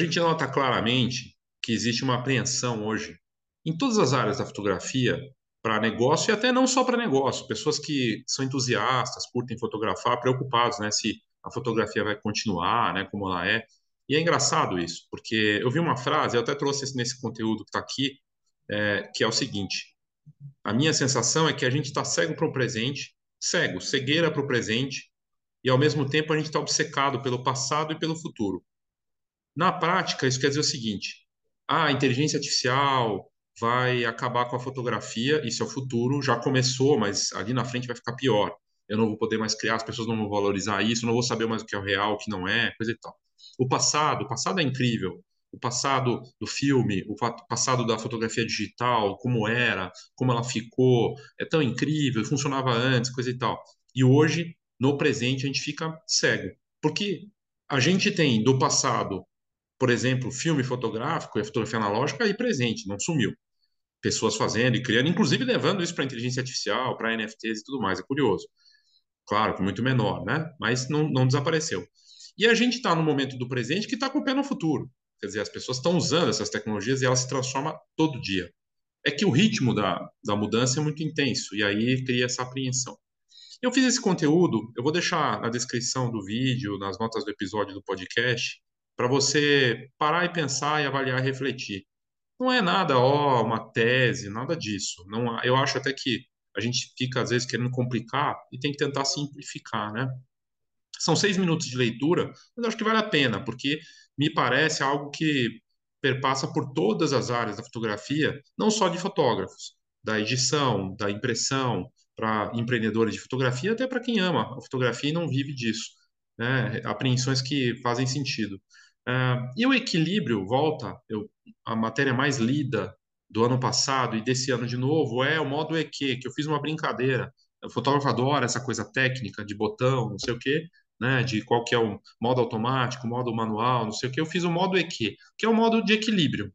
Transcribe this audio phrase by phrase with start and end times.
[0.00, 3.16] gente nota claramente que existe uma apreensão hoje
[3.64, 5.18] em todas as áreas da fotografia
[5.62, 7.46] para negócio e até não só para negócio.
[7.46, 13.28] Pessoas que são entusiastas, curtem fotografar, preocupados, né, se a fotografia vai continuar, né, como
[13.28, 13.64] ela é.
[14.08, 17.68] E é engraçado isso, porque eu vi uma frase, eu até trouxe nesse conteúdo que
[17.68, 18.18] está aqui,
[18.68, 19.94] é, que é o seguinte:
[20.64, 24.42] a minha sensação é que a gente está cego para o presente, cego, cegueira para
[24.42, 25.10] o presente,
[25.62, 28.64] e ao mesmo tempo a gente está obcecado pelo passado e pelo futuro.
[29.56, 31.26] Na prática, isso quer dizer o seguinte:
[31.68, 37.32] a inteligência artificial vai acabar com a fotografia, isso é o futuro, já começou, mas
[37.32, 38.54] ali na frente vai ficar pior.
[38.88, 41.46] Eu não vou poder mais criar, as pessoas não vão valorizar isso, não vou saber
[41.46, 43.14] mais o que é o real, o que não é, coisa e tal.
[43.58, 45.22] O passado, o passado é incrível.
[45.52, 47.16] O passado do filme, o
[47.48, 53.30] passado da fotografia digital, como era, como ela ficou, é tão incrível, funcionava antes, coisa
[53.30, 53.60] e tal.
[53.94, 56.54] E hoje, no presente, a gente fica cego.
[56.80, 57.28] Porque
[57.68, 59.24] a gente tem do passado,
[59.80, 63.32] por exemplo, filme fotográfico e a fotografia analógica aí presente, não sumiu.
[64.02, 67.98] Pessoas fazendo e criando, inclusive levando isso para inteligência artificial, para NFTs e tudo mais,
[67.98, 68.46] é curioso.
[69.26, 70.52] Claro que muito menor, né?
[70.60, 71.82] Mas não, não desapareceu.
[72.36, 74.90] E a gente está no momento do presente que está com o pé no futuro.
[75.18, 78.50] Quer dizer, as pessoas estão usando essas tecnologias e elas se transformam todo dia.
[79.06, 82.98] É que o ritmo da, da mudança é muito intenso e aí cria essa apreensão.
[83.62, 87.74] Eu fiz esse conteúdo, eu vou deixar na descrição do vídeo, nas notas do episódio
[87.74, 88.60] do podcast,
[89.00, 91.86] para você parar e pensar e avaliar e refletir.
[92.38, 95.02] Não é nada, ó, uma tese, nada disso.
[95.08, 98.76] Não, eu acho até que a gente fica, às vezes, querendo complicar e tem que
[98.76, 100.06] tentar simplificar, né?
[100.98, 103.80] São seis minutos de leitura, mas acho que vale a pena, porque
[104.18, 105.48] me parece algo que
[106.02, 111.90] perpassa por todas as áreas da fotografia, não só de fotógrafos, da edição, da impressão,
[112.14, 115.88] para empreendedores de fotografia, até para quem ama a fotografia e não vive disso.
[116.38, 116.82] Né?
[116.84, 118.60] Apreensões que fazem sentido.
[119.08, 121.28] Uh, e o equilíbrio, volta, eu,
[121.64, 122.94] a matéria mais lida
[123.28, 126.46] do ano passado e desse ano de novo é o modo EQ, que eu fiz
[126.46, 127.32] uma brincadeira.
[127.64, 130.66] O fotógrafo adora essa coisa técnica de botão, não sei o quê,
[131.00, 134.26] né, de qual que é o modo automático, modo manual, não sei o que, eu
[134.26, 136.52] fiz o modo EQ, que é o modo de equilíbrio.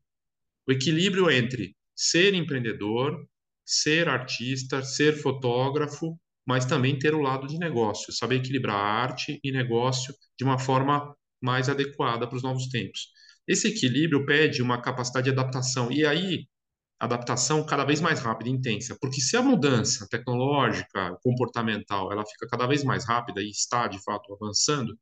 [0.67, 3.25] O equilíbrio entre ser empreendedor,
[3.65, 9.51] ser artista, ser fotógrafo, mas também ter o lado de negócio, saber equilibrar arte e
[9.51, 13.09] negócio de uma forma mais adequada para os novos tempos.
[13.47, 15.91] Esse equilíbrio pede uma capacidade de adaptação.
[15.91, 16.47] E aí,
[16.99, 22.47] adaptação cada vez mais rápida e intensa, porque se a mudança tecnológica, comportamental, ela fica
[22.47, 24.97] cada vez mais rápida e está de fato avançando,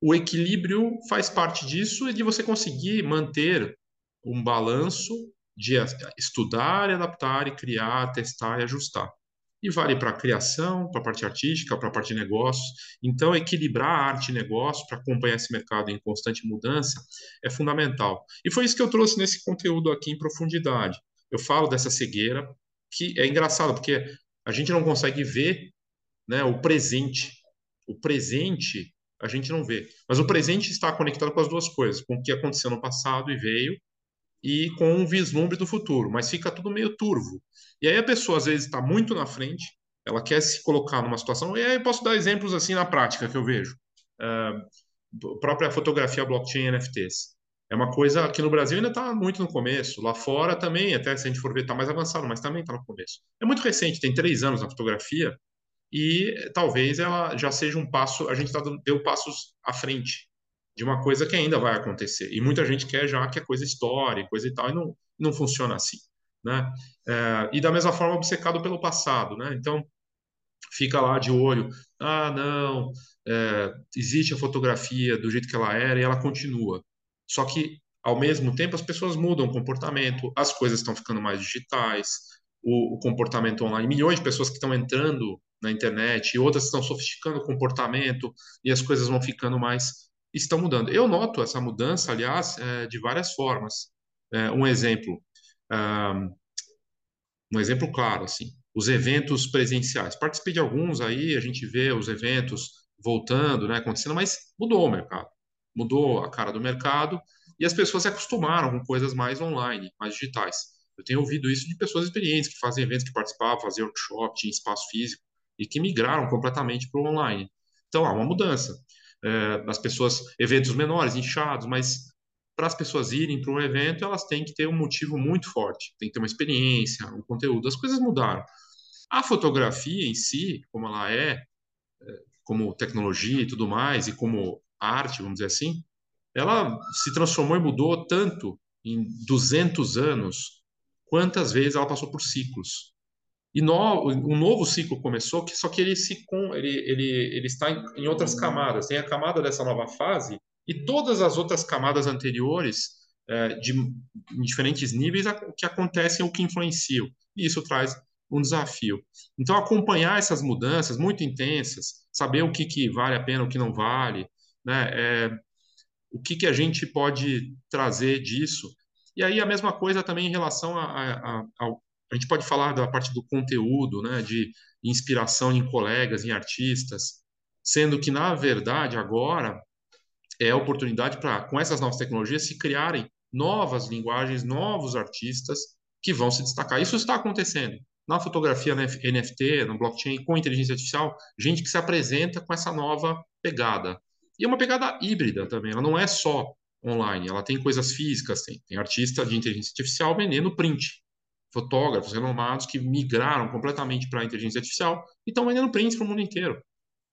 [0.00, 3.76] o equilíbrio faz parte disso e de você conseguir manter
[4.24, 5.12] um balanço
[5.56, 5.74] de
[6.16, 9.10] estudar, adaptar e criar, testar e ajustar
[9.62, 12.64] e vale para a criação, para a parte artística, para a parte de negócios.
[13.02, 17.00] Então, equilibrar arte e negócio para acompanhar esse mercado em constante mudança
[17.44, 18.24] é fundamental.
[18.44, 20.98] E foi isso que eu trouxe nesse conteúdo aqui em profundidade.
[21.30, 22.48] Eu falo dessa cegueira,
[22.90, 24.04] que é engraçado, porque
[24.46, 25.70] a gente não consegue ver
[26.26, 27.32] né, o presente.
[27.86, 29.88] O presente a gente não vê.
[30.08, 33.30] Mas o presente está conectado com as duas coisas, com o que aconteceu no passado
[33.30, 33.76] e veio,
[34.42, 37.42] e com um vislumbre do futuro, mas fica tudo meio turvo.
[37.82, 39.64] E aí a pessoa às vezes está muito na frente,
[40.06, 43.28] ela quer se colocar numa situação, e aí eu posso dar exemplos assim na prática
[43.28, 43.76] que eu vejo.
[44.20, 47.36] Uh, própria fotografia blockchain NFTs.
[47.70, 51.14] É uma coisa que no Brasil ainda está muito no começo, lá fora também, até
[51.16, 53.20] se a gente for ver, está mais avançado, mas também está no começo.
[53.42, 55.36] É muito recente, tem três anos na fotografia,
[55.92, 60.27] e talvez ela já seja um passo, a gente tá, deu passos à frente
[60.78, 62.32] de uma coisa que ainda vai acontecer.
[62.32, 65.32] E muita gente quer já que é coisa histórica, coisa e tal, e não, não
[65.32, 65.96] funciona assim.
[66.44, 66.72] Né?
[67.08, 69.36] É, e da mesma forma, obcecado pelo passado.
[69.36, 69.56] Né?
[69.58, 69.84] Então,
[70.72, 71.68] fica lá de olho:
[71.98, 72.92] ah, não,
[73.26, 76.80] é, existe a fotografia do jeito que ela era e ela continua.
[77.28, 81.40] Só que, ao mesmo tempo, as pessoas mudam o comportamento, as coisas estão ficando mais
[81.40, 82.18] digitais,
[82.62, 83.88] o, o comportamento online.
[83.88, 88.32] Milhões de pessoas que estão entrando na internet e outras estão sofisticando o comportamento
[88.64, 90.90] e as coisas vão ficando mais estão mudando.
[90.90, 93.90] Eu noto essa mudança, aliás, é, de várias formas.
[94.32, 95.22] É, um exemplo,
[97.52, 100.16] um exemplo claro, assim, os eventos presenciais.
[100.16, 102.70] Participei de alguns aí, a gente vê os eventos
[103.02, 105.28] voltando, né, acontecendo, mas mudou o mercado,
[105.74, 107.20] mudou a cara do mercado
[107.58, 110.56] e as pessoas se acostumaram com coisas mais online, mais digitais.
[110.96, 114.50] Eu tenho ouvido isso de pessoas experientes que fazem eventos, que participavam, faziam workshop, tinham
[114.50, 115.22] espaço físico
[115.58, 117.50] e que migraram completamente para o online.
[117.88, 118.72] Então há uma mudança
[119.24, 122.08] é, das pessoas, eventos menores, inchados, mas
[122.56, 125.94] para as pessoas irem para um evento, elas têm que ter um motivo muito forte,
[125.98, 127.68] tem que ter uma experiência, um conteúdo.
[127.68, 128.44] As coisas mudaram.
[129.10, 131.40] A fotografia em si, como ela é,
[132.02, 135.84] é como tecnologia e tudo mais, e como arte, vamos dizer assim,
[136.34, 140.62] ela se transformou e mudou tanto em 200 anos,
[141.06, 142.92] quantas vezes ela passou por ciclos.
[143.54, 146.24] E no, um novo ciclo começou, que só que ele, se,
[146.54, 148.86] ele, ele, ele está em, em outras camadas.
[148.86, 152.90] Tem a camada dessa nova fase e todas as outras camadas anteriores,
[153.28, 155.24] é, de, em diferentes níveis,
[155.56, 157.06] que acontecem ou que influenciam.
[157.36, 157.96] E isso traz
[158.30, 159.00] um desafio.
[159.38, 163.58] Então, acompanhar essas mudanças muito intensas, saber o que, que vale a pena, o que
[163.58, 164.28] não vale,
[164.64, 164.90] né?
[164.92, 165.30] É,
[166.10, 168.68] o que, que a gente pode trazer disso.
[169.16, 172.46] E aí a mesma coisa também em relação a, a, a, ao a gente pode
[172.46, 174.50] falar da parte do conteúdo, né, de
[174.82, 177.22] inspiração em colegas, em artistas,
[177.62, 179.60] sendo que, na verdade, agora
[180.40, 185.58] é a oportunidade para, com essas novas tecnologias, se criarem novas linguagens, novos artistas
[186.02, 186.80] que vão se destacar.
[186.80, 187.76] Isso está acontecendo.
[188.06, 193.22] Na fotografia NFT, no blockchain, com inteligência artificial, gente que se apresenta com essa nova
[193.42, 194.00] pegada.
[194.38, 196.46] E é uma pegada híbrida também, ela não é só
[196.82, 201.02] online, ela tem coisas físicas, tem, tem artista de inteligência artificial vendendo print
[201.52, 206.08] fotógrafos renomados que migraram completamente para a inteligência artificial e estão vendendo prints para o
[206.08, 206.62] mundo inteiro.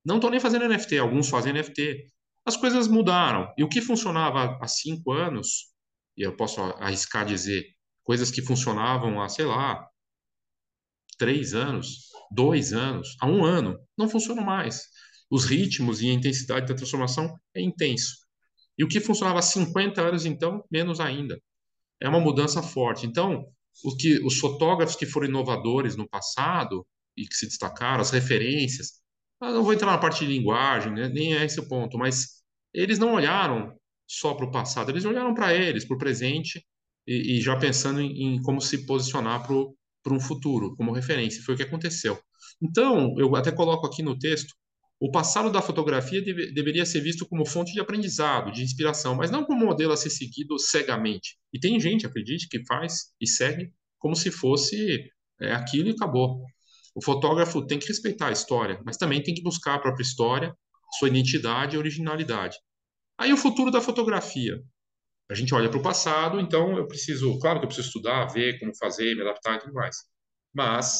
[0.05, 2.05] Não estão nem fazendo NFT, alguns fazem NFT.
[2.45, 3.51] As coisas mudaram.
[3.57, 5.71] E o que funcionava há cinco anos,
[6.15, 7.65] e eu posso arriscar dizer,
[8.03, 9.87] coisas que funcionavam há, sei lá,
[11.17, 14.83] três anos, dois anos, há um ano, não funcionam mais.
[15.29, 18.25] Os ritmos e a intensidade da transformação é intenso.
[18.77, 21.41] E o que funcionava há 50 anos, então, menos ainda.
[21.99, 23.07] É uma mudança forte.
[23.07, 23.45] Então,
[23.83, 26.85] o que os fotógrafos que foram inovadores no passado
[27.17, 29.01] e que se destacaram, as referências,
[29.41, 31.07] eu não vou entrar na parte de linguagem, né?
[31.09, 32.41] nem é esse o ponto, mas
[32.73, 33.75] eles não olharam
[34.07, 36.65] só para o passado, eles olharam para eles, para o presente
[37.07, 41.43] e, e, já pensando em, em como se posicionar para um futuro, como referência.
[41.43, 42.19] Foi o que aconteceu.
[42.61, 44.53] Então, eu até coloco aqui no texto
[45.05, 49.29] o passado da fotografia deve, deveria ser visto como fonte de aprendizado, de inspiração, mas
[49.29, 51.37] não como modelo a ser seguido cegamente.
[51.53, 55.07] E tem gente, acredite, que faz e segue como se fosse
[55.39, 56.43] é, aquilo e acabou.
[56.95, 60.57] O fotógrafo tem que respeitar a história, mas também tem que buscar a própria história,
[60.97, 62.57] sua identidade e originalidade.
[63.15, 64.59] Aí o futuro da fotografia.
[65.29, 68.57] A gente olha para o passado, então eu preciso, claro que eu preciso estudar, ver
[68.57, 69.97] como fazer, me adaptar e tudo mais.
[70.51, 70.99] Mas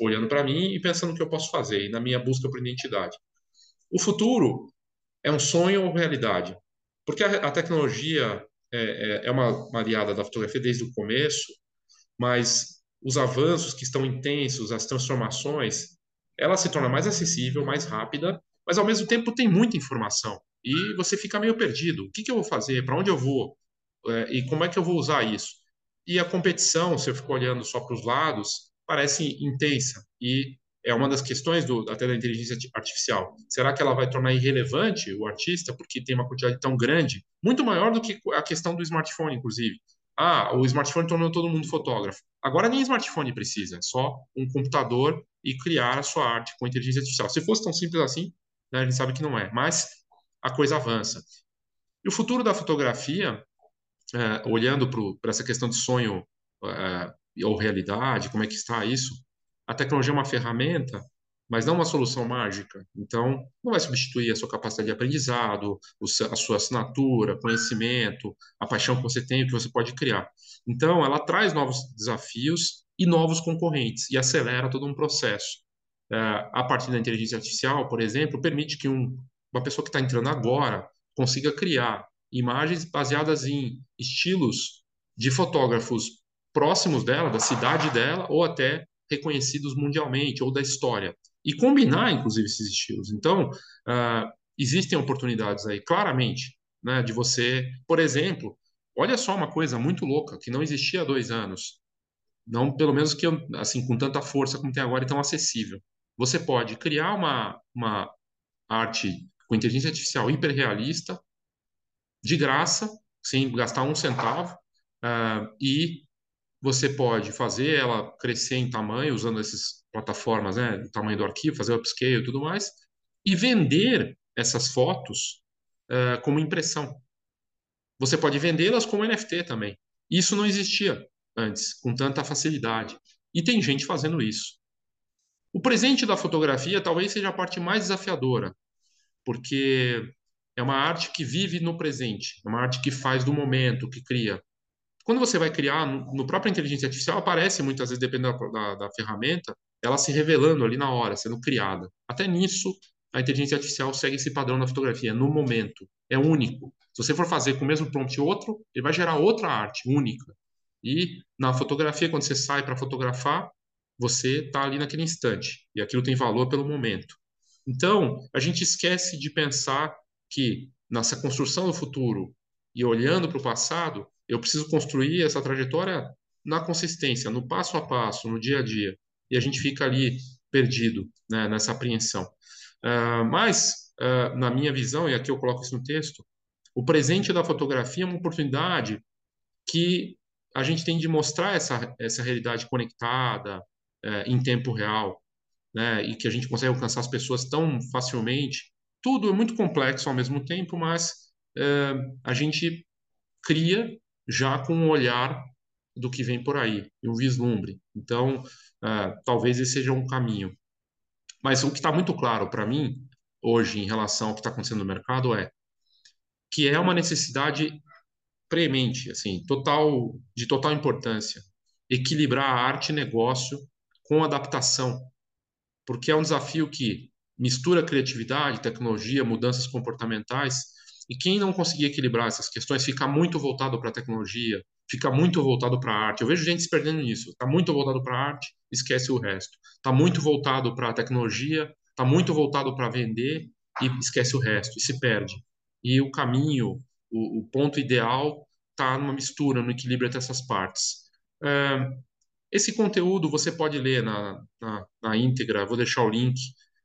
[0.00, 2.58] olhando para mim e pensando o que eu posso fazer e na minha busca por
[2.58, 3.16] identidade.
[3.94, 4.66] O futuro
[5.22, 6.56] é um sonho ou realidade?
[7.06, 11.52] Porque a, a tecnologia é, é, é uma, aliada da fotografia desde o começo,
[12.18, 15.90] mas os avanços que estão intensos, as transformações,
[16.36, 20.96] ela se torna mais acessível, mais rápida, mas ao mesmo tempo tem muita informação e
[20.96, 22.02] você fica meio perdido.
[22.02, 22.84] O que, que eu vou fazer?
[22.84, 23.56] Para onde eu vou?
[24.08, 25.50] É, e como é que eu vou usar isso?
[26.04, 30.94] E a competição, se eu fico olhando só para os lados, parece intensa e é
[30.94, 33.34] uma das questões do, até da inteligência artificial.
[33.48, 37.64] Será que ela vai tornar irrelevante o artista porque tem uma quantidade tão grande, muito
[37.64, 39.76] maior do que a questão do smartphone, inclusive?
[40.16, 42.20] Ah, o smartphone tornou todo mundo fotógrafo.
[42.42, 47.28] Agora nem smartphone precisa, só um computador e criar a sua arte com inteligência artificial.
[47.30, 48.32] Se fosse tão simples assim,
[48.70, 49.88] né, a gente sabe que não é, mas
[50.42, 51.24] a coisa avança.
[52.04, 53.42] E o futuro da fotografia,
[54.14, 54.88] é, olhando
[55.20, 56.24] para essa questão de sonho
[56.64, 59.23] é, ou realidade, como é que está isso,
[59.66, 61.02] a tecnologia é uma ferramenta,
[61.48, 62.86] mas não uma solução mágica.
[62.96, 65.78] Então, não vai substituir a sua capacidade de aprendizado,
[66.30, 70.28] a sua assinatura, conhecimento, a paixão que você tem, o que você pode criar.
[70.66, 75.58] Então, ela traz novos desafios e novos concorrentes e acelera todo um processo.
[76.12, 76.16] É,
[76.52, 79.16] a partir da inteligência artificial, por exemplo, permite que um,
[79.52, 84.82] uma pessoa que está entrando agora consiga criar imagens baseadas em estilos
[85.16, 91.54] de fotógrafos próximos dela, da cidade dela, ou até reconhecidos mundialmente ou da história e
[91.54, 93.12] combinar, inclusive, esses estilos.
[93.12, 98.56] Então, uh, existem oportunidades aí, claramente, né, de você, por exemplo,
[98.96, 101.80] olha só uma coisa muito louca que não existia há dois anos,
[102.46, 105.80] não, pelo menos que assim com tanta força como tem agora e tão acessível.
[106.16, 108.10] Você pode criar uma, uma
[108.68, 111.18] arte com inteligência artificial hiperrealista,
[112.22, 112.88] de graça,
[113.22, 114.54] sem gastar um centavo,
[115.04, 116.03] uh, e
[116.64, 121.74] você pode fazer ela crescer em tamanho usando essas plataformas, né, tamanho do arquivo, fazer
[121.74, 122.70] upscale e tudo mais,
[123.22, 125.42] e vender essas fotos
[125.90, 126.98] uh, como impressão.
[128.00, 129.78] Você pode vendê-las como NFT também.
[130.10, 131.06] Isso não existia
[131.36, 132.98] antes, com tanta facilidade.
[133.34, 134.54] E tem gente fazendo isso.
[135.52, 138.56] O presente da fotografia talvez seja a parte mais desafiadora,
[139.22, 140.02] porque
[140.56, 144.02] é uma arte que vive no presente, é uma arte que faz do momento, que
[144.02, 144.42] cria.
[145.04, 148.90] Quando você vai criar, no, próprio inteligência artificial, aparece muitas vezes, dependendo da, da, da,
[148.92, 151.90] ferramenta, ela se revelando ali na hora, sendo criada.
[152.08, 152.74] Até nisso,
[153.12, 155.86] a inteligência artificial segue esse padrão na fotografia, no momento.
[156.08, 156.74] É único.
[156.94, 160.34] Se você for fazer com o mesmo prompt outro, ele vai gerar outra arte única.
[160.82, 163.50] E na fotografia, quando você sai para fotografar,
[163.98, 165.66] você está ali naquele instante.
[165.74, 167.14] E aquilo tem valor pelo momento.
[167.66, 169.94] Então, a gente esquece de pensar
[170.30, 172.34] que nessa construção do futuro
[172.74, 176.08] e olhando para o passado, eu preciso construir essa trajetória
[176.44, 178.96] na consistência, no passo a passo, no dia a dia.
[179.30, 180.18] E a gente fica ali
[180.50, 182.22] perdido né, nessa apreensão.
[182.84, 186.24] Uh, mas, uh, na minha visão, e aqui eu coloco isso no texto,
[186.74, 189.00] o presente da fotografia é uma oportunidade
[189.68, 190.16] que
[190.54, 195.20] a gente tem de mostrar essa, essa realidade conectada, uh, em tempo real,
[195.74, 198.70] né, e que a gente consegue alcançar as pessoas tão facilmente.
[199.02, 201.24] Tudo é muito complexo ao mesmo tempo, mas
[202.24, 202.84] a gente
[203.44, 203.88] cria
[204.28, 205.42] já com um olhar
[205.96, 207.80] do que vem por aí, um vislumbre.
[207.94, 210.56] Então, uh, talvez esse seja um caminho.
[211.42, 213.06] Mas o que está muito claro para mim,
[213.40, 215.50] hoje, em relação ao que está acontecendo no mercado, é
[216.50, 217.72] que é uma necessidade
[218.48, 221.42] premente, assim, total, de total importância,
[221.90, 223.58] equilibrar a arte e negócio
[224.04, 225.00] com adaptação,
[225.86, 230.73] porque é um desafio que mistura criatividade, tecnologia, mudanças comportamentais,
[231.08, 235.42] e quem não conseguir equilibrar essas questões fica muito voltado para a tecnologia, fica muito
[235.42, 236.22] voltado para a arte.
[236.22, 237.30] Eu vejo gente se perdendo nisso.
[237.30, 239.56] Está muito voltado para a arte, esquece o resto.
[239.76, 243.48] Está muito voltado para a tecnologia, está muito voltado para vender
[243.82, 245.34] e esquece o resto, e se perde.
[245.82, 246.80] E o caminho,
[247.10, 251.04] o, o ponto ideal está numa mistura, no equilíbrio entre essas partes.
[251.42, 251.90] É,
[252.50, 256.38] esse conteúdo você pode ler na, na, na íntegra, vou deixar o link,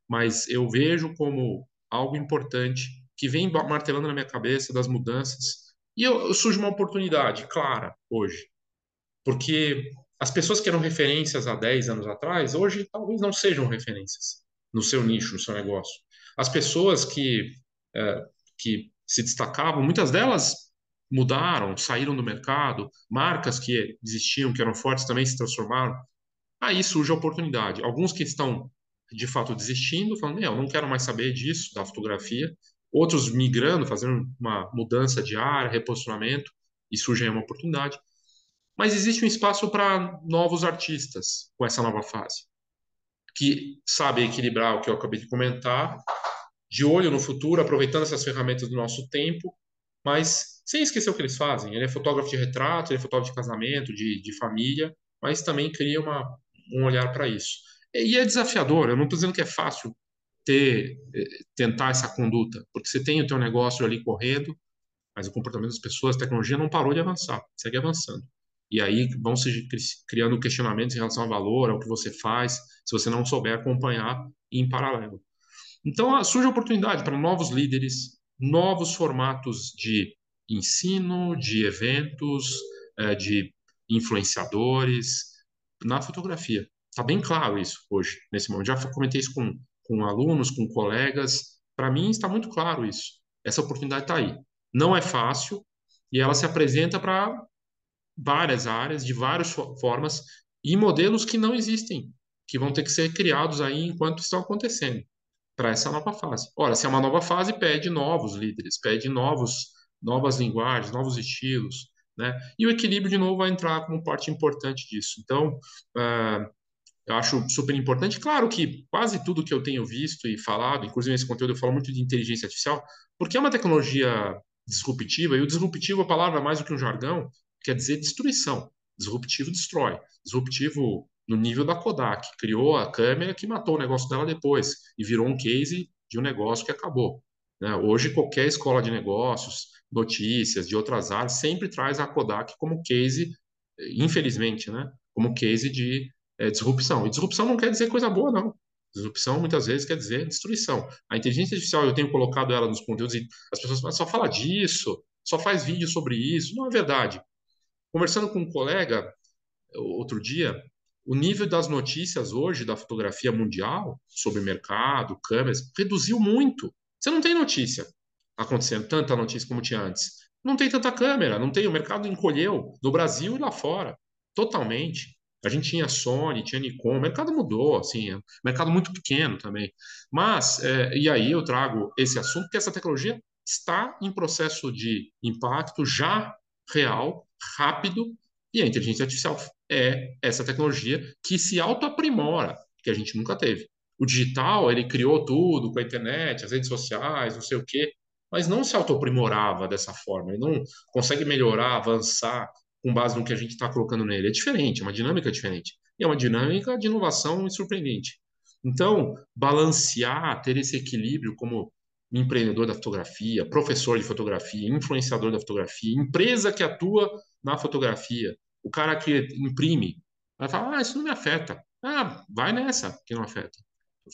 [0.08, 5.74] mas eu vejo como algo importante que vem martelando na minha cabeça das mudanças.
[5.94, 8.48] E eu, eu surge uma oportunidade clara hoje.
[9.22, 14.42] Porque as pessoas que eram referências há 10 anos atrás, hoje talvez não sejam referências
[14.72, 16.00] no seu nicho, no seu negócio.
[16.34, 17.52] As pessoas que,
[17.94, 18.24] é,
[18.56, 20.54] que se destacavam, muitas delas
[21.12, 25.94] mudaram, saíram do mercado, marcas que existiam, que eram fortes, também se transformaram.
[26.58, 27.82] Aí surge a oportunidade.
[27.82, 28.70] Alguns que estão
[29.12, 32.50] de fato desistindo, falando, não, não quero mais saber disso, da fotografia,
[32.92, 36.50] outros migrando, fazendo uma mudança de área, reposicionamento,
[36.90, 37.98] e surge aí uma oportunidade.
[38.76, 42.44] Mas existe um espaço para novos artistas com essa nova fase,
[43.36, 45.96] que sabem equilibrar o que eu acabei de comentar,
[46.70, 49.54] de olho no futuro, aproveitando essas ferramentas do nosso tempo,
[50.04, 51.74] mas sem esquecer o que eles fazem.
[51.74, 55.70] Ele é fotógrafo de retrato, ele é fotógrafo de casamento, de, de família, mas também
[55.70, 56.24] cria uma,
[56.72, 57.58] um olhar para isso.
[57.92, 59.94] E é desafiador, eu não estou dizendo que é fácil
[60.50, 64.56] ter, eh, tentar essa conduta, porque você tem o teu negócio ali correndo,
[65.16, 68.24] mas o comportamento das pessoas, a tecnologia não parou de avançar, segue avançando.
[68.70, 69.68] E aí vão se
[70.08, 72.54] criando questionamentos em relação ao valor, ao que você faz,
[72.84, 74.16] se você não souber acompanhar
[74.50, 75.22] em paralelo.
[75.84, 80.16] Então surge a oportunidade para novos líderes, novos formatos de
[80.48, 82.52] ensino, de eventos,
[82.98, 83.54] eh, de
[83.88, 85.26] influenciadores
[85.84, 86.68] na fotografia.
[86.90, 88.66] Está bem claro isso hoje, nesse momento.
[88.66, 89.56] Já comentei isso com
[89.90, 91.58] com alunos, com colegas.
[91.74, 93.14] Para mim está muito claro isso.
[93.44, 94.36] Essa oportunidade está aí.
[94.72, 95.66] Não é fácil
[96.12, 97.44] e ela se apresenta para
[98.16, 100.22] várias áreas, de várias formas
[100.62, 102.12] e modelos que não existem,
[102.46, 105.02] que vão ter que ser criados aí enquanto estão acontecendo
[105.56, 106.48] para essa nova fase.
[106.56, 111.90] Ora, se é uma nova fase, pede novos líderes, pede novos, novas linguagens, novos estilos,
[112.16, 112.38] né?
[112.58, 115.20] E o equilíbrio de novo vai entrar como parte importante disso.
[115.20, 115.58] Então,
[115.96, 116.59] uh,
[117.10, 118.20] eu acho super importante.
[118.20, 121.72] Claro que quase tudo que eu tenho visto e falado, inclusive nesse conteúdo eu falo
[121.72, 122.82] muito de inteligência artificial,
[123.18, 124.36] porque é uma tecnologia
[124.66, 127.30] disruptiva, e o disruptivo, a palavra mais do que um jargão,
[127.62, 128.70] quer dizer destruição.
[128.98, 129.98] Disruptivo destrói.
[130.24, 135.04] Disruptivo no nível da Kodak, criou a câmera que matou o negócio dela depois e
[135.04, 137.22] virou um case de um negócio que acabou.
[137.60, 137.74] Né?
[137.76, 143.32] Hoje, qualquer escola de negócios, notícias de outras áreas, sempre traz a Kodak como case,
[143.96, 144.90] infelizmente, né?
[145.14, 146.10] como case de
[146.40, 147.06] é, disrupção.
[147.06, 148.54] E disrupção não quer dizer coisa boa, não.
[148.94, 150.88] Disrupção muitas vezes quer dizer destruição.
[151.08, 155.04] A inteligência artificial, eu tenho colocado ela nos conteúdos e as pessoas só fala disso,
[155.22, 156.56] só faz vídeo sobre isso.
[156.56, 157.20] Não é verdade.
[157.92, 159.12] Conversando com um colega
[159.74, 160.60] outro dia,
[161.04, 166.74] o nível das notícias hoje da fotografia mundial sobre mercado, câmeras, reduziu muito.
[166.98, 167.86] Você não tem notícia
[168.36, 170.12] acontecendo, tanta notícia como tinha antes.
[170.42, 171.66] Não tem tanta câmera, não tem.
[171.66, 173.96] O mercado encolheu no Brasil e lá fora,
[174.34, 175.19] totalmente.
[175.44, 179.38] A gente tinha Sony, tinha Nikon, o mercado mudou, assim, é um mercado muito pequeno
[179.38, 179.72] também.
[180.12, 185.10] Mas, é, e aí eu trago esse assunto, que essa tecnologia está em processo de
[185.22, 186.34] impacto já
[186.72, 188.06] real, rápido,
[188.52, 189.36] e a inteligência artificial
[189.70, 193.68] é essa tecnologia que se autoaprimora, que a gente nunca teve.
[193.98, 197.92] O digital, ele criou tudo com a internet, as redes sociais, não sei o quê,
[198.30, 200.32] mas não se autoaprimorava dessa forma.
[200.32, 202.48] Ele não consegue melhorar, avançar
[202.82, 204.28] com base no que a gente está colocando nele.
[204.28, 205.74] É diferente, é uma dinâmica diferente.
[205.98, 208.18] E é uma dinâmica de inovação surpreendente.
[208.64, 211.72] Então, balancear, ter esse equilíbrio como
[212.12, 217.10] empreendedor da fotografia, professor de fotografia, influenciador da fotografia, empresa que atua
[217.42, 220.02] na fotografia, o cara que imprime,
[220.38, 221.62] vai falar, ah, isso não me afeta.
[221.82, 223.58] Ah, vai nessa que não afeta.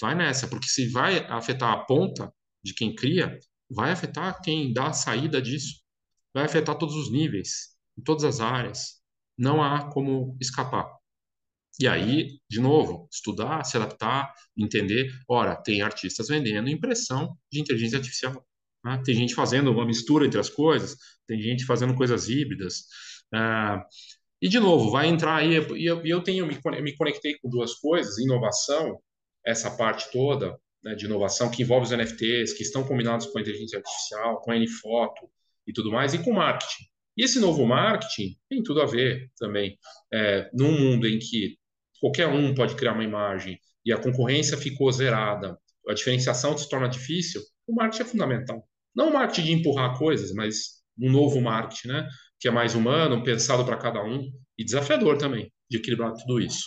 [0.00, 2.32] Vai nessa, porque se vai afetar a ponta
[2.62, 3.38] de quem cria,
[3.70, 5.80] vai afetar quem dá a saída disso.
[6.34, 9.00] Vai afetar todos os níveis, em todas as áreas.
[9.38, 10.90] Não há como escapar.
[11.78, 15.12] E aí, de novo, estudar, se adaptar, entender.
[15.28, 18.46] Ora, tem artistas vendendo impressão de inteligência artificial.
[18.84, 19.02] Né?
[19.04, 22.84] Tem gente fazendo uma mistura entre as coisas, tem gente fazendo coisas híbridas.
[23.34, 23.84] Ah,
[24.40, 25.52] e, de novo, vai entrar aí.
[25.52, 28.98] E eu, eu, tenho me, me conectei com duas coisas: inovação,
[29.44, 33.40] essa parte toda né, de inovação que envolve os NFTs, que estão combinados com a
[33.40, 35.28] inteligência artificial, com a N-Foto
[35.66, 36.84] e tudo mais, e com marketing.
[37.16, 39.78] E esse novo marketing tem tudo a ver também.
[40.12, 41.56] É, num mundo em que
[42.00, 45.58] qualquer um pode criar uma imagem e a concorrência ficou zerada,
[45.88, 48.68] a diferenciação se torna difícil, o marketing é fundamental.
[48.94, 52.08] Não o marketing de empurrar coisas, mas um novo marketing, né?
[52.40, 56.64] Que é mais humano, pensado para cada um e desafiador também de equilibrar tudo isso.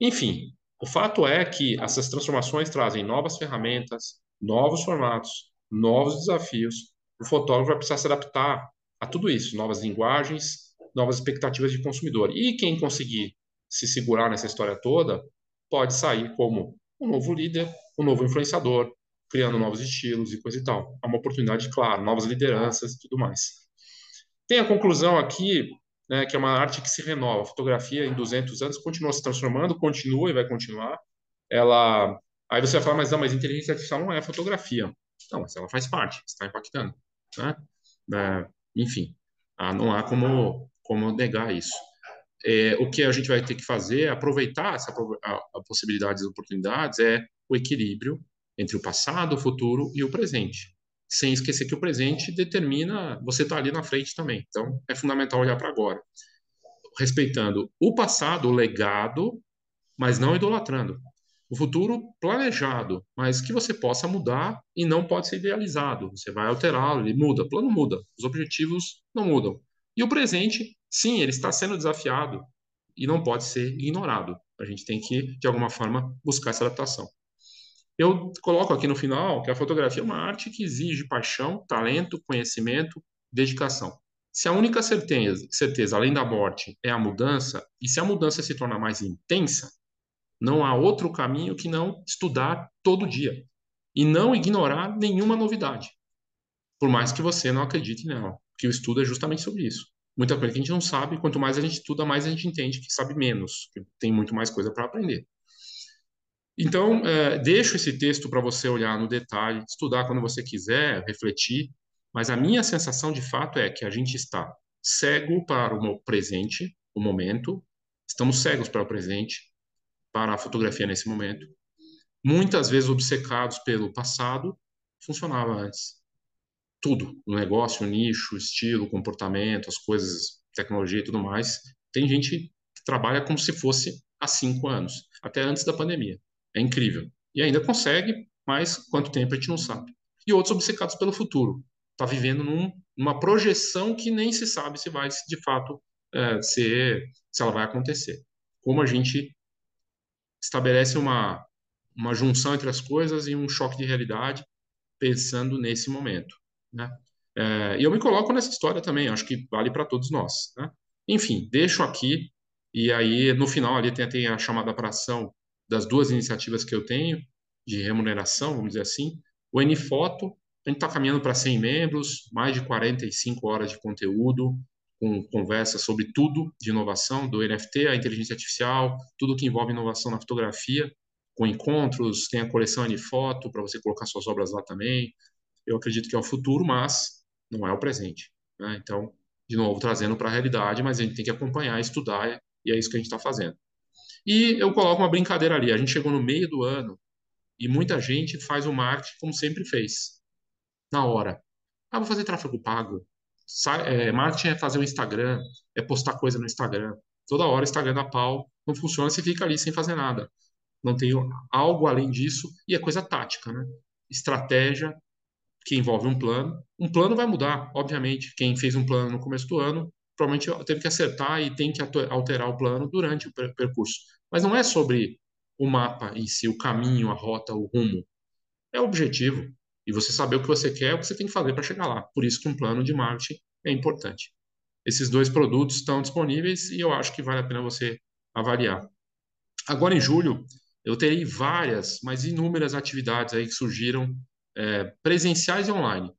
[0.00, 6.92] Enfim, o fato é que essas transformações trazem novas ferramentas, novos formatos, novos desafios.
[7.20, 8.66] O fotógrafo vai precisar se adaptar
[9.00, 12.30] a tudo isso, novas linguagens, novas expectativas de consumidor.
[12.36, 13.34] E quem conseguir
[13.68, 15.22] se segurar nessa história toda,
[15.70, 18.92] pode sair como um novo líder, um novo influenciador,
[19.30, 20.98] criando novos estilos e coisa e tal.
[21.02, 23.60] É uma oportunidade, claro, novas lideranças e tudo mais.
[24.48, 25.70] Tem a conclusão aqui,
[26.08, 27.42] né, que é uma arte que se renova.
[27.42, 30.98] A fotografia, em 200 anos, continua se transformando, continua e vai continuar.
[31.48, 32.18] Ela...
[32.50, 34.92] Aí você vai falar, mas não, mas inteligência artificial não é fotografia.
[35.30, 36.92] Não, mas ela faz parte, está impactando.
[37.38, 37.54] Né?
[38.12, 39.14] É, enfim,
[39.58, 41.74] ah, não há como, como negar isso
[42.44, 46.22] é, o que a gente vai ter que fazer é aproveitar essa a, a possibilidades
[46.22, 48.20] e oportunidades é o equilíbrio
[48.58, 50.74] entre o passado, o futuro e o presente,
[51.08, 54.44] sem esquecer que o presente determina você está ali na frente também.
[54.48, 56.00] Então é fundamental olhar para agora,
[56.98, 59.40] respeitando o passado, o legado,
[59.96, 60.98] mas não idolatrando.
[61.50, 66.10] O futuro planejado, mas que você possa mudar e não pode ser idealizado.
[66.10, 69.60] Você vai alterá-lo, ele muda, o plano muda, os objetivos não mudam.
[69.96, 72.42] E o presente Sim, ele está sendo desafiado
[72.96, 74.36] e não pode ser ignorado.
[74.60, 77.08] A gente tem que, de alguma forma, buscar essa adaptação.
[77.96, 82.20] Eu coloco aqui no final que a fotografia é uma arte que exige paixão, talento,
[82.26, 83.96] conhecimento, dedicação.
[84.32, 88.42] Se a única certeza, certeza, além da morte, é a mudança, e se a mudança
[88.42, 89.70] se torna mais intensa,
[90.40, 93.44] não há outro caminho que não estudar todo dia
[93.94, 95.90] e não ignorar nenhuma novidade,
[96.78, 99.86] por mais que você não acredite nela, porque o estudo é justamente sobre isso
[100.20, 101.18] muita coisa que a gente não sabe.
[101.18, 104.34] Quanto mais a gente estuda, mais a gente entende que sabe menos, que tem muito
[104.34, 105.26] mais coisa para aprender.
[106.58, 111.70] Então, é, deixo esse texto para você olhar no detalhe, estudar quando você quiser, refletir,
[112.12, 116.76] mas a minha sensação de fato é que a gente está cego para o presente,
[116.94, 117.64] o momento,
[118.06, 119.49] estamos cegos para o presente,
[120.12, 121.46] para a fotografia nesse momento,
[122.24, 124.58] muitas vezes obcecados pelo passado,
[125.04, 126.00] funcionava antes
[126.80, 131.60] tudo, o negócio, o nicho, o estilo, o comportamento, as coisas, tecnologia e tudo mais.
[131.92, 132.38] Tem gente
[132.74, 136.18] que trabalha como se fosse há cinco anos, até antes da pandemia.
[136.56, 137.08] É incrível.
[137.34, 139.92] E ainda consegue, mas quanto tempo a gente não sabe.
[140.26, 141.62] E outros obcecados pelo futuro.
[141.92, 145.80] Está vivendo num, numa projeção que nem se sabe se vai, de fato,
[146.14, 148.22] é, ser, se ela vai acontecer.
[148.62, 149.34] Como a gente
[150.42, 151.44] estabelece uma,
[151.96, 154.44] uma junção entre as coisas e um choque de realidade
[154.98, 156.34] pensando nesse momento.
[156.72, 156.90] Né?
[157.36, 160.52] É, e eu me coloco nessa história também, acho que vale para todos nós.
[160.56, 160.70] Né?
[161.08, 162.30] Enfim, deixo aqui,
[162.72, 165.34] e aí no final ali tem, tem a chamada para ação
[165.68, 167.20] das duas iniciativas que eu tenho,
[167.66, 169.20] de remuneração, vamos dizer assim.
[169.52, 170.26] O Nfoto,
[170.66, 174.58] a gente está caminhando para 100 membros, mais de 45 horas de conteúdo,
[175.00, 180.12] com conversas sobre tudo de inovação, do NFT, a inteligência artificial, tudo que envolve inovação
[180.12, 180.92] na fotografia,
[181.34, 185.14] com encontros, tem a coleção Nfoto para você colocar suas obras lá também,
[185.66, 188.30] eu acredito que é o futuro, mas não é o presente.
[188.58, 188.78] Né?
[188.82, 189.12] Então,
[189.48, 192.78] de novo, trazendo para a realidade, mas a gente tem que acompanhar, estudar, e é
[192.78, 193.56] isso que a gente está fazendo.
[194.26, 195.72] E eu coloco uma brincadeira ali.
[195.72, 196.98] A gente chegou no meio do ano
[197.58, 200.20] e muita gente faz o marketing como sempre fez,
[200.92, 201.40] na hora.
[201.90, 203.06] Ah, vou fazer tráfego pago.
[203.86, 205.40] É, marketing é fazer o Instagram,
[205.76, 206.94] é postar coisa no Instagram.
[207.28, 210.30] Toda hora o Instagram dá pau, não funciona, você fica ali sem fazer nada.
[210.84, 213.64] não tenho algo além disso, e é coisa tática, né?
[214.10, 214.94] Estratégia
[215.64, 216.62] que envolve um plano.
[216.78, 218.34] Um plano vai mudar, obviamente.
[218.36, 221.80] Quem fez um plano no começo do ano provavelmente teve que acertar e tem que
[222.10, 224.00] alterar o plano durante o percurso.
[224.30, 225.18] Mas não é sobre
[225.58, 228.04] o mapa em si, o caminho, a rota, o rumo.
[228.72, 229.50] É o objetivo.
[229.86, 231.86] E você saber o que você quer, o que você tem que fazer para chegar
[231.86, 232.02] lá.
[232.14, 234.32] Por isso que um plano de marketing é importante.
[234.86, 237.98] Esses dois produtos estão disponíveis e eu acho que vale a pena você
[238.34, 238.88] avaliar.
[239.66, 240.44] Agora em julho,
[240.84, 244.14] eu terei várias, mas inúmeras atividades aí que surgiram
[244.56, 246.10] é, presenciais e online.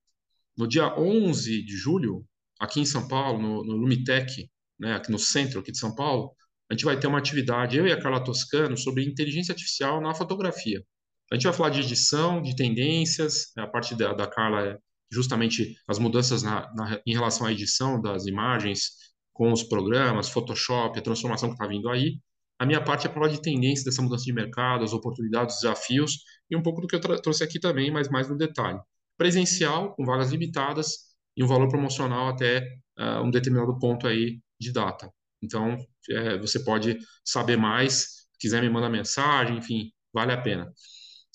[0.58, 2.26] No dia 11 de julho,
[2.60, 6.36] aqui em São Paulo, no, no Lumitec, né, aqui no centro aqui de São Paulo,
[6.70, 10.14] a gente vai ter uma atividade, eu e a Carla Toscano, sobre inteligência artificial na
[10.14, 10.82] fotografia.
[11.32, 14.78] A gente vai falar de edição, de tendências, a parte da, da Carla é
[15.10, 18.92] justamente as mudanças na, na, em relação à edição das imagens
[19.34, 22.20] com os programas, Photoshop, a transformação que está vindo aí.
[22.60, 26.18] A minha parte é falar de tendência dessa mudança de mercado, as oportunidades, os desafios
[26.50, 28.80] e um pouco do que eu trouxe aqui também, mas mais no detalhe.
[29.18, 32.60] Presencial, com vagas limitadas e um valor promocional até
[33.00, 35.10] uh, um determinado ponto aí de data.
[35.42, 35.78] Então,
[36.10, 40.72] é, você pode saber mais, quiser me mandar mensagem, enfim, vale a pena.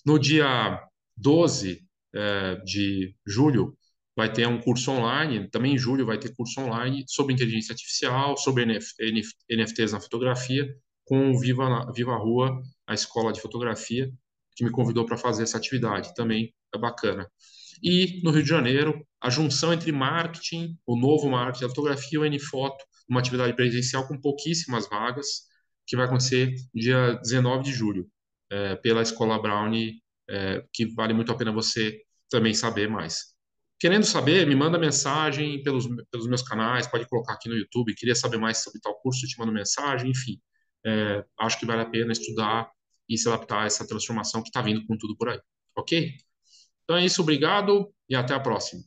[0.07, 0.81] No dia
[1.17, 1.83] 12
[2.15, 3.77] é, de julho,
[4.17, 8.37] vai ter um curso online, também em julho vai ter curso online sobre inteligência artificial,
[8.37, 10.65] sobre NF, NF, NFTs na fotografia,
[11.05, 14.09] com o Viva, Viva Rua, a escola de fotografia,
[14.55, 16.15] que me convidou para fazer essa atividade.
[16.15, 17.29] Também é bacana.
[17.83, 22.19] E no Rio de Janeiro, a junção entre marketing, o novo marketing da fotografia e
[22.19, 25.27] o NFoto, uma atividade presencial com pouquíssimas vagas,
[25.85, 28.09] que vai acontecer dia 19 de julho,
[28.51, 33.35] é, pela Escola Brownie, é, que vale muito a pena você também saber mais.
[33.79, 38.15] Querendo saber, me manda mensagem pelos, pelos meus canais, pode colocar aqui no YouTube, queria
[38.15, 40.41] saber mais sobre tal curso, te mando mensagem, enfim
[40.87, 42.71] é, acho que vale a pena estudar
[43.09, 45.41] e se adaptar a essa transformação que está vindo com tudo por aí.
[45.77, 46.17] Ok?
[46.85, 48.83] Então é isso, obrigado e até a próxima.